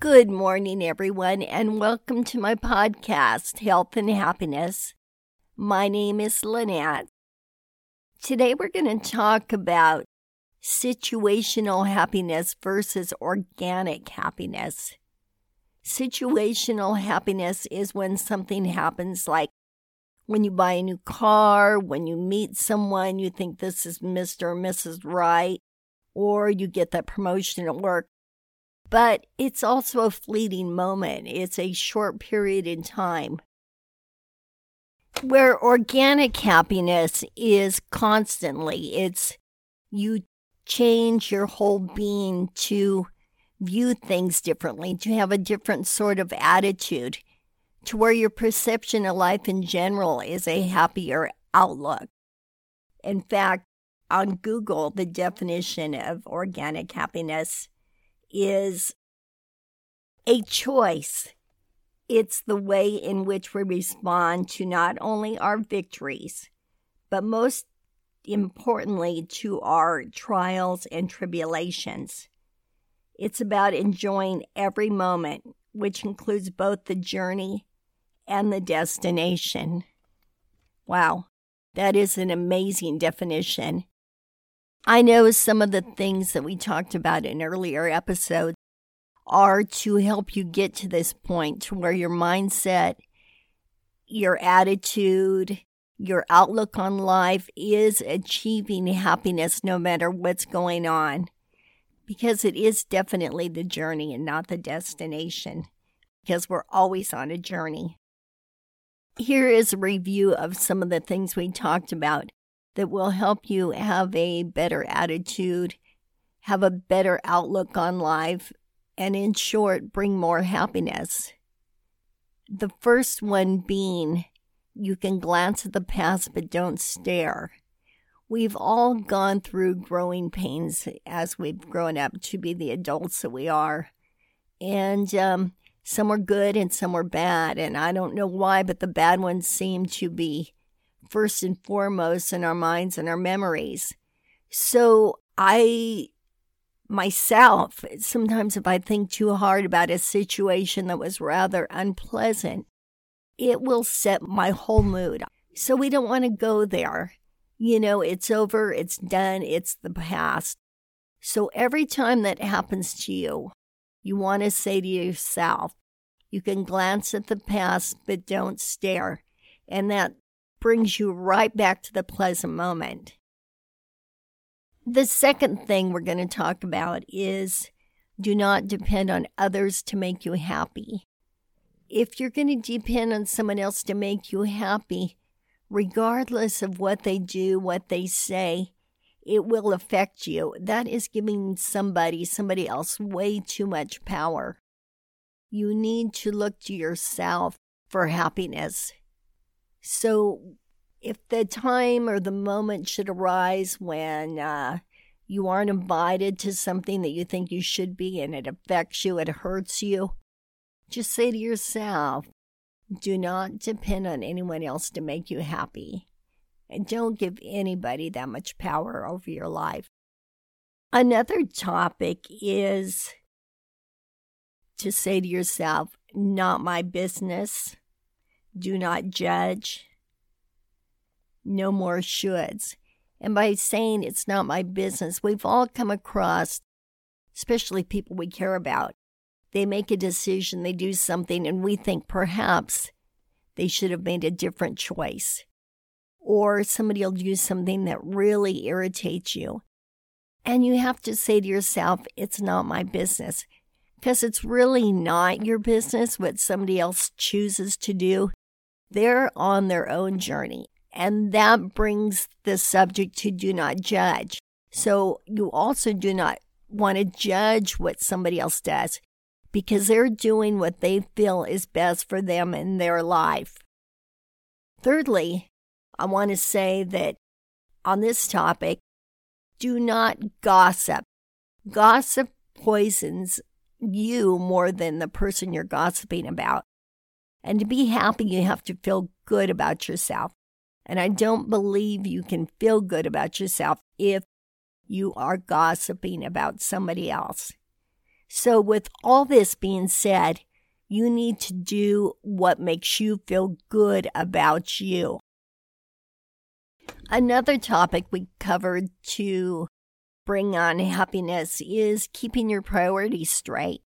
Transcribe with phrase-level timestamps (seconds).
[0.00, 4.94] Good morning, everyone, and welcome to my podcast, Health and Happiness.
[5.56, 7.08] My name is Lynette.
[8.22, 10.04] Today, we're going to talk about
[10.62, 14.94] situational happiness versus organic happiness.
[15.84, 19.50] Situational happiness is when something happens, like
[20.26, 24.42] when you buy a new car, when you meet someone, you think this is Mr.
[24.42, 25.00] or Mrs.
[25.02, 25.60] Right,
[26.14, 28.06] or you get that promotion at work
[28.90, 31.26] but it's also a fleeting moment.
[31.26, 33.38] It's a short period in time.
[35.22, 39.36] Where organic happiness is constantly, it's
[39.90, 40.22] you
[40.64, 43.06] change your whole being to
[43.60, 47.18] view things differently, to have a different sort of attitude,
[47.84, 52.08] to where your perception of life in general is a happier outlook.
[53.02, 53.66] In fact,
[54.10, 57.68] on Google, the definition of organic happiness
[58.30, 58.94] is
[60.26, 61.28] a choice.
[62.08, 66.50] It's the way in which we respond to not only our victories,
[67.10, 67.66] but most
[68.24, 72.28] importantly to our trials and tribulations.
[73.18, 77.66] It's about enjoying every moment, which includes both the journey
[78.26, 79.84] and the destination.
[80.86, 81.26] Wow,
[81.74, 83.84] that is an amazing definition.
[84.88, 88.56] I know some of the things that we talked about in earlier episodes
[89.26, 92.94] are to help you get to this point to where your mindset,
[94.06, 95.60] your attitude,
[95.98, 101.26] your outlook on life is achieving happiness no matter what's going on.
[102.06, 105.64] Because it is definitely the journey and not the destination,
[106.24, 107.98] because we're always on a journey.
[109.18, 112.30] Here is a review of some of the things we talked about
[112.78, 115.74] that will help you have a better attitude,
[116.42, 118.52] have a better outlook on life,
[118.96, 121.32] and in short, bring more happiness.
[122.48, 124.26] The first one being
[124.76, 127.50] you can glance at the past but don't stare.
[128.28, 133.30] We've all gone through growing pains as we've grown up to be the adults that
[133.30, 133.90] we are.
[134.60, 137.58] And um, some were good and some were bad.
[137.58, 140.54] And I don't know why, but the bad ones seem to be
[141.10, 143.94] first and foremost in our minds and our memories.
[144.50, 146.08] So I
[146.88, 152.66] myself, sometimes if I think too hard about a situation that was rather unpleasant,
[153.36, 155.22] it will set my whole mood.
[155.54, 157.12] So we don't want to go there.
[157.58, 160.56] You know, it's over, it's done, it's the past.
[161.20, 163.50] So every time that happens to you,
[164.02, 165.74] you want to say to yourself,
[166.30, 169.24] you can glance at the past, but don't stare.
[169.66, 170.14] And that
[170.68, 173.16] brings you right back to the pleasant moment.
[174.86, 177.70] The second thing we're going to talk about is
[178.20, 181.08] do not depend on others to make you happy.
[181.88, 185.16] If you're going to depend on someone else to make you happy,
[185.70, 188.74] regardless of what they do, what they say,
[189.26, 190.54] it will affect you.
[190.60, 194.58] That is giving somebody, somebody else, way too much power.
[195.48, 197.56] You need to look to yourself
[197.88, 198.92] for happiness.
[199.80, 200.56] So,
[201.00, 204.78] if the time or the moment should arise when uh,
[205.26, 209.18] you aren't invited to something that you think you should be and it affects you,
[209.18, 210.12] it hurts you,
[210.90, 212.26] just say to yourself,
[213.00, 216.08] do not depend on anyone else to make you happy.
[216.70, 219.88] And don't give anybody that much power over your life.
[220.92, 223.14] Another topic is
[224.78, 227.76] to say to yourself, not my business.
[228.58, 229.86] Do not judge
[231.44, 232.76] no more shoulds.
[233.20, 236.60] And by saying it's not my business, we've all come across,
[237.36, 238.94] especially people we care about,
[239.52, 242.90] they make a decision, they do something, and we think perhaps
[243.56, 245.44] they should have made a different choice.
[246.20, 249.62] Or somebody will do something that really irritates you.
[250.44, 253.46] And you have to say to yourself, it's not my business.
[253.96, 258.30] Because it's really not your business what somebody else chooses to do.
[258.90, 260.66] They're on their own journey.
[260.92, 264.38] And that brings the subject to do not judge.
[264.70, 266.38] So you also do not
[266.68, 269.00] want to judge what somebody else does
[269.52, 273.56] because they're doing what they feel is best for them in their life.
[274.82, 275.48] Thirdly,
[275.98, 277.16] I want to say that
[277.84, 278.78] on this topic,
[279.58, 281.04] do not gossip.
[281.70, 283.40] Gossip poisons
[283.80, 286.64] you more than the person you're gossiping about.
[287.42, 290.32] And to be happy, you have to feel good about yourself.
[290.84, 294.24] And I don't believe you can feel good about yourself if
[294.86, 297.52] you are gossiping about somebody else.
[298.28, 300.40] So, with all this being said,
[300.88, 305.20] you need to do what makes you feel good about you.
[307.10, 309.68] Another topic we covered to
[310.24, 313.82] bring on happiness is keeping your priorities straight.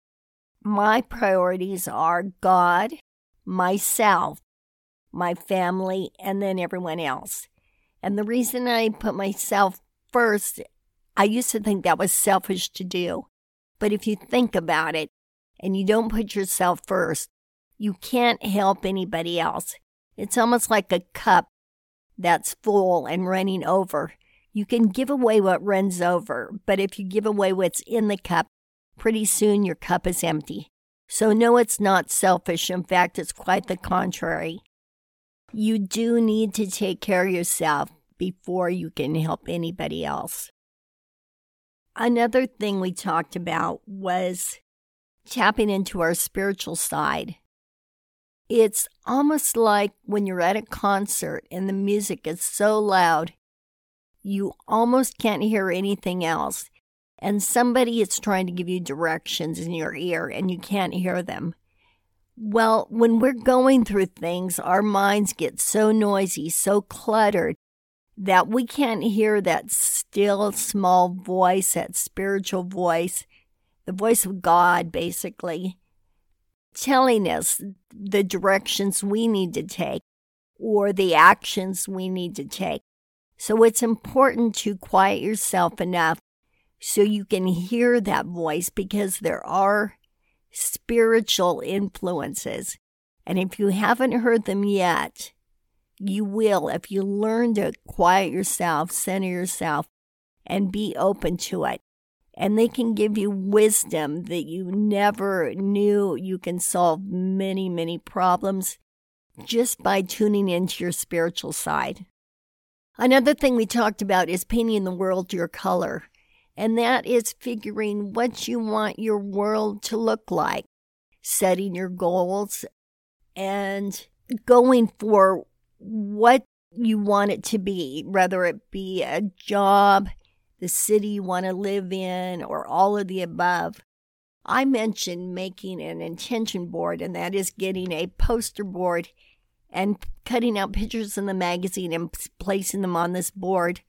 [0.63, 2.94] My priorities are God,
[3.47, 4.41] myself,
[5.11, 7.47] my family, and then everyone else.
[8.03, 9.79] And the reason I put myself
[10.11, 10.61] first,
[11.15, 13.27] I used to think that was selfish to do.
[13.79, 15.09] But if you think about it
[15.59, 17.29] and you don't put yourself first,
[17.77, 19.75] you can't help anybody else.
[20.17, 21.47] It's almost like a cup
[22.17, 24.13] that's full and running over.
[24.51, 28.17] You can give away what runs over, but if you give away what's in the
[28.17, 28.47] cup,
[28.97, 30.71] pretty soon your cup is empty.
[31.07, 32.69] So, no, it's not selfish.
[32.69, 34.59] In fact, it's quite the contrary.
[35.54, 40.51] You do need to take care of yourself before you can help anybody else.
[41.95, 44.59] Another thing we talked about was
[45.25, 47.36] tapping into our spiritual side.
[48.50, 53.33] It's almost like when you're at a concert and the music is so loud,
[54.21, 56.69] you almost can't hear anything else.
[57.19, 61.24] And somebody is trying to give you directions in your ear and you can't hear
[61.24, 61.56] them.
[62.36, 67.56] Well, when we're going through things, our minds get so noisy, so cluttered,
[68.16, 73.25] that we can't hear that still small voice, that spiritual voice,
[73.86, 75.78] the voice of God, basically,
[76.75, 77.62] telling us
[77.92, 80.02] the directions we need to take
[80.60, 82.81] or the actions we need to take.
[83.38, 86.19] So it's important to quiet yourself enough
[86.79, 89.95] so you can hear that voice because there are
[90.51, 92.77] spiritual influences.
[93.25, 95.33] And if you haven't heard them yet,
[96.00, 99.88] you will if you learn to quiet yourself, center yourself,
[100.45, 101.81] and be open to it.
[102.35, 107.97] And they can give you wisdom that you never knew you can solve many, many
[107.97, 108.77] problems
[109.44, 112.06] just by tuning into your spiritual side.
[112.97, 116.03] Another thing we talked about is painting the world your color,
[116.57, 120.65] and that is figuring what you want your world to look like,
[121.21, 122.65] setting your goals,
[123.36, 124.07] and
[124.45, 125.45] going for
[125.77, 126.44] what
[126.75, 130.09] you want it to be, whether it be a job,
[130.59, 133.81] the city you want to live in, or all of the above.
[134.44, 139.09] I mentioned making an intention board, and that is getting a poster board
[139.69, 143.81] and cutting out pictures in the magazine and placing them on this board.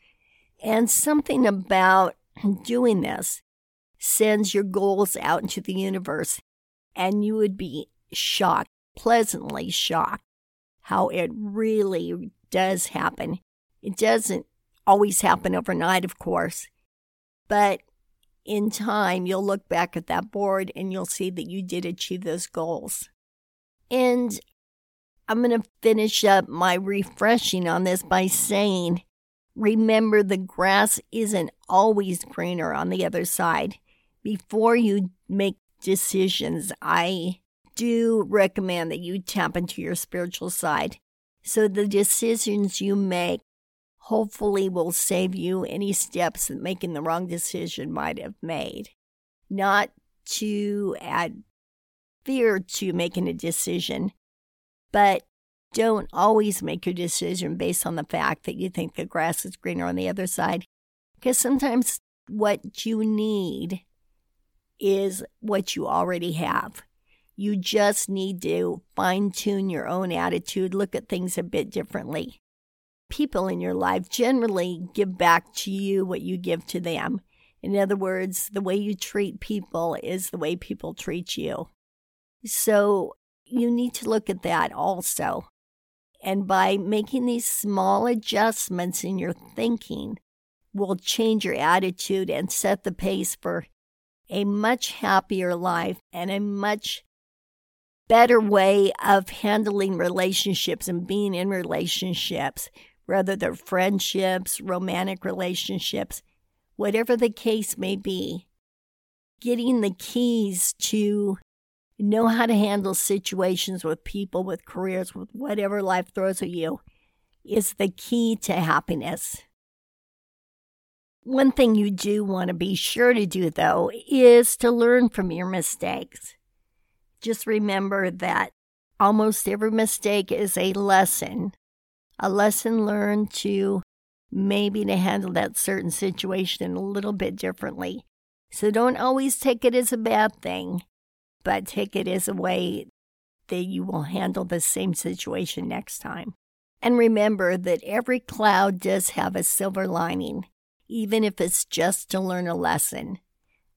[0.62, 2.16] And something about
[2.64, 3.42] doing this
[3.98, 6.40] sends your goals out into the universe,
[6.94, 10.24] and you would be shocked, pleasantly shocked,
[10.82, 13.40] how it really does happen.
[13.82, 14.46] It doesn't
[14.86, 16.68] always happen overnight, of course,
[17.48, 17.80] but
[18.44, 22.24] in time, you'll look back at that board and you'll see that you did achieve
[22.24, 23.10] those goals.
[23.90, 24.40] And
[25.28, 29.02] I'm going to finish up my refreshing on this by saying
[29.58, 33.76] remember the grass isn't always greener on the other side.
[34.22, 37.40] Before you make decisions, I
[37.76, 40.98] do recommend that you tap into your spiritual side.
[41.42, 43.40] So the decisions you make
[43.98, 48.90] hopefully will save you any steps that making the wrong decision might have made.
[49.50, 49.90] Not
[50.26, 51.42] to add
[52.24, 54.12] fear to making a decision,
[54.92, 55.27] but
[55.74, 59.56] don't always make your decision based on the fact that you think the grass is
[59.56, 60.64] greener on the other side.
[61.16, 63.80] Because sometimes what you need
[64.80, 66.82] is what you already have.
[67.36, 72.40] You just need to fine tune your own attitude, look at things a bit differently.
[73.08, 77.20] People in your life generally give back to you what you give to them.
[77.62, 81.68] In other words, the way you treat people is the way people treat you.
[82.44, 85.48] So you need to look at that also.
[86.28, 90.18] And by making these small adjustments in your thinking,
[90.74, 93.64] will change your attitude and set the pace for
[94.28, 97.02] a much happier life and a much
[98.08, 102.68] better way of handling relationships and being in relationships,
[103.06, 106.22] whether they're friendships, romantic relationships,
[106.76, 108.46] whatever the case may be.
[109.40, 111.38] Getting the keys to
[111.98, 116.80] know how to handle situations with people, with careers, with whatever life throws at you
[117.44, 119.42] is the key to happiness.
[121.22, 125.30] One thing you do want to be sure to do, though, is to learn from
[125.30, 126.34] your mistakes
[127.20, 128.50] just remember that
[129.00, 131.52] almost every mistake is a lesson,
[132.18, 133.82] a lesson learned to
[134.30, 138.04] maybe to handle that certain situation a little bit differently.
[138.50, 140.82] So don't always take it as a bad thing,
[141.48, 142.84] but take it as a way
[143.48, 146.34] that you will handle the same situation next time.
[146.82, 150.44] And remember that every cloud does have a silver lining,
[150.88, 153.20] even if it's just to learn a lesson,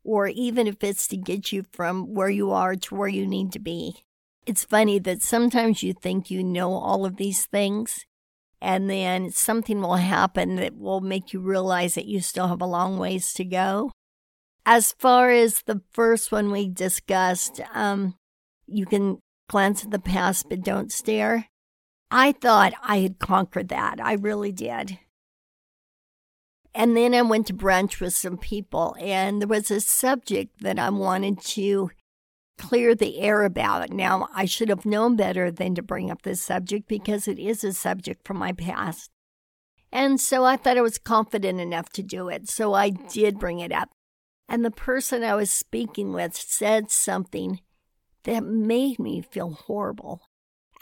[0.04, 3.54] or even if it's to get you from where you are to where you need
[3.54, 4.04] to be.
[4.46, 8.06] It's funny that sometimes you think you know all of these things,
[8.62, 12.66] and then something will happen that will make you realize that you still have a
[12.66, 13.94] long ways to go.
[14.66, 18.16] As far as the first one we discussed, um,
[18.68, 21.48] you can glance at the past but don't stare.
[22.10, 24.00] I thought I had conquered that.
[24.02, 25.00] I really did.
[26.74, 30.80] And then I went to brunch with some people, and there was a subject that
[30.80, 31.92] I wanted to
[32.58, 33.90] clear the air about.
[33.90, 37.64] Now, I should have known better than to bring up this subject because it is
[37.64, 39.10] a subject from my past.
[39.92, 42.48] And so I thought I was confident enough to do it.
[42.50, 43.90] So I did bring it up.
[44.52, 47.62] And the person I was speaking with said something
[48.24, 50.24] that made me feel horrible.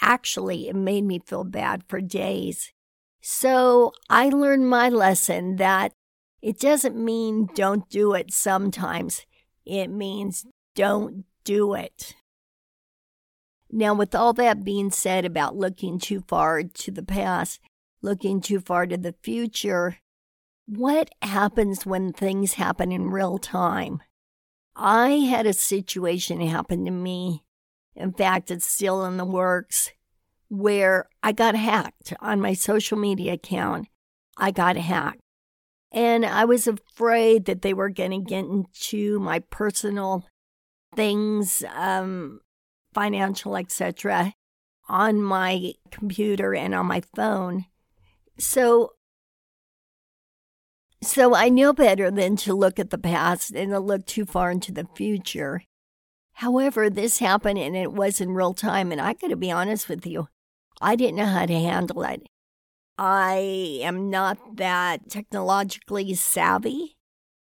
[0.01, 2.73] Actually, it made me feel bad for days.
[3.21, 5.91] So I learned my lesson that
[6.41, 9.27] it doesn't mean don't do it sometimes.
[9.67, 12.15] It means don't do it.
[13.69, 17.59] Now, with all that being said about looking too far to the past,
[18.01, 19.97] looking too far to the future,
[20.69, 24.01] what happens when things happen in real time?
[24.75, 27.43] I had a situation happen to me.
[27.95, 29.91] In fact, it's still in the works
[30.47, 33.87] where I got hacked on my social media account.
[34.37, 35.19] I got hacked.
[35.91, 40.27] And I was afraid that they were going to get into my personal
[40.95, 42.41] things, um,
[42.93, 44.33] financial, etc.,
[44.87, 47.65] on my computer and on my phone.
[48.37, 48.93] So,
[51.01, 54.51] so I know better than to look at the past and to look too far
[54.51, 55.63] into the future.
[56.33, 59.89] However, this happened and it was in real time, and I got to be honest
[59.89, 60.27] with you,
[60.81, 62.27] I didn't know how to handle it.
[62.97, 66.97] I am not that technologically savvy.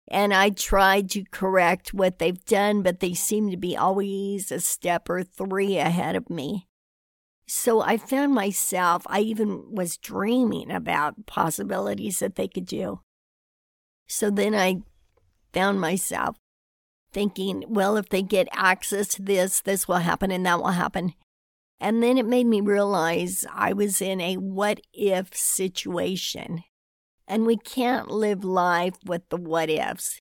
[0.09, 4.61] And I tried to correct what they've done, but they seem to be always a
[4.61, 6.67] step or three ahead of me.
[7.47, 13.01] So I found myself, I even was dreaming about possibilities that they could do.
[14.09, 14.83] So then I
[15.53, 16.37] found myself
[17.13, 21.15] thinking, well, if they get access to this, this will happen and that will happen.
[21.81, 26.65] And then it made me realize I was in a what if situation.
[27.27, 30.21] And we can't live life with the what ifs.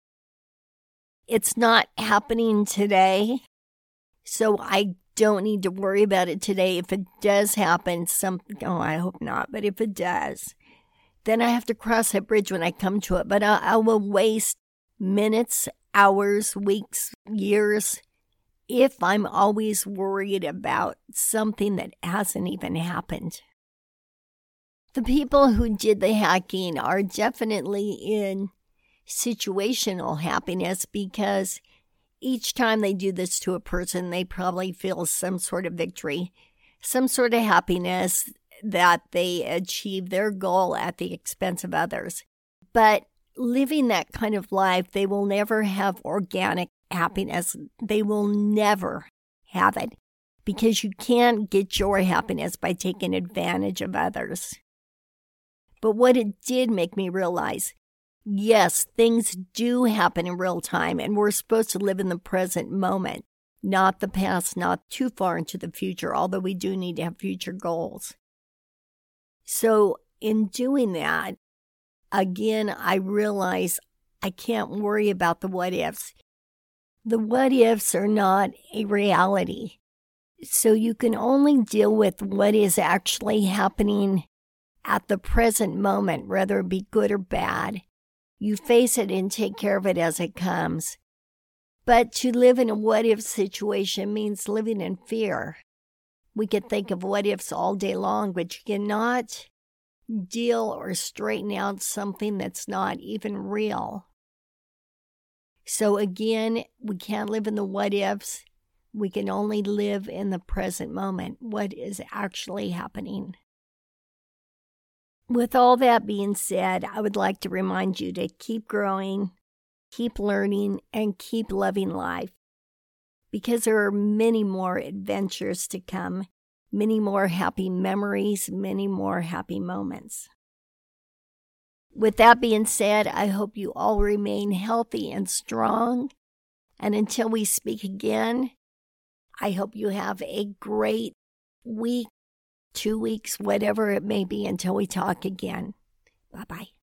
[1.27, 3.39] It's not happening today.
[4.23, 6.77] So I don't need to worry about it today.
[6.77, 10.55] If it does happen, something, oh, I hope not, but if it does,
[11.25, 13.27] then I have to cross that bridge when I come to it.
[13.27, 14.57] But I, I will waste
[14.99, 18.01] minutes, hours, weeks, years
[18.67, 23.41] if I'm always worried about something that hasn't even happened.
[24.93, 28.49] The people who did the hacking are definitely in
[29.07, 31.59] situational happiness because
[32.21, 36.31] each time they do this to a person, they probably feel some sort of victory,
[36.79, 38.29] some sort of happiness
[38.63, 42.23] that they achieve their goal at the expense of others.
[42.73, 43.05] But
[43.37, 47.55] living that kind of life, they will never have organic happiness.
[47.81, 49.07] They will never
[49.49, 49.93] have it
[50.45, 54.55] because you can't get your happiness by taking advantage of others.
[55.81, 57.73] But what it did make me realize
[58.25, 62.71] yes, things do happen in real time, and we're supposed to live in the present
[62.71, 63.25] moment,
[63.61, 67.17] not the past, not too far into the future, although we do need to have
[67.17, 68.15] future goals.
[69.45, 71.35] So, in doing that,
[72.11, 73.79] again, I realize
[74.21, 76.13] I can't worry about the what ifs.
[77.03, 79.79] The what ifs are not a reality.
[80.43, 84.23] So you can only deal with what is actually happening
[84.85, 87.81] at the present moment, whether it be good or bad.
[88.39, 90.97] You face it and take care of it as it comes.
[91.85, 95.57] But to live in a what if situation means living in fear.
[96.35, 99.47] We can think of what ifs all day long, but you cannot
[100.27, 104.07] deal or straighten out something that's not even real.
[105.65, 108.43] So again, we can't live in the what ifs.
[108.93, 113.35] We can only live in the present moment, what is actually happening.
[115.29, 119.31] With all that being said, I would like to remind you to keep growing,
[119.91, 122.31] keep learning, and keep loving life
[123.33, 126.27] because there are many more adventures to come,
[126.71, 130.29] many more happy memories, many more happy moments.
[131.95, 136.09] with that being said, I hope you all remain healthy and strong.
[136.79, 138.51] And until we speak again,
[139.41, 141.13] I hope you have a great
[141.63, 142.07] week,
[142.73, 145.73] two weeks, whatever it may be until we talk again.
[146.31, 146.82] Bye bye.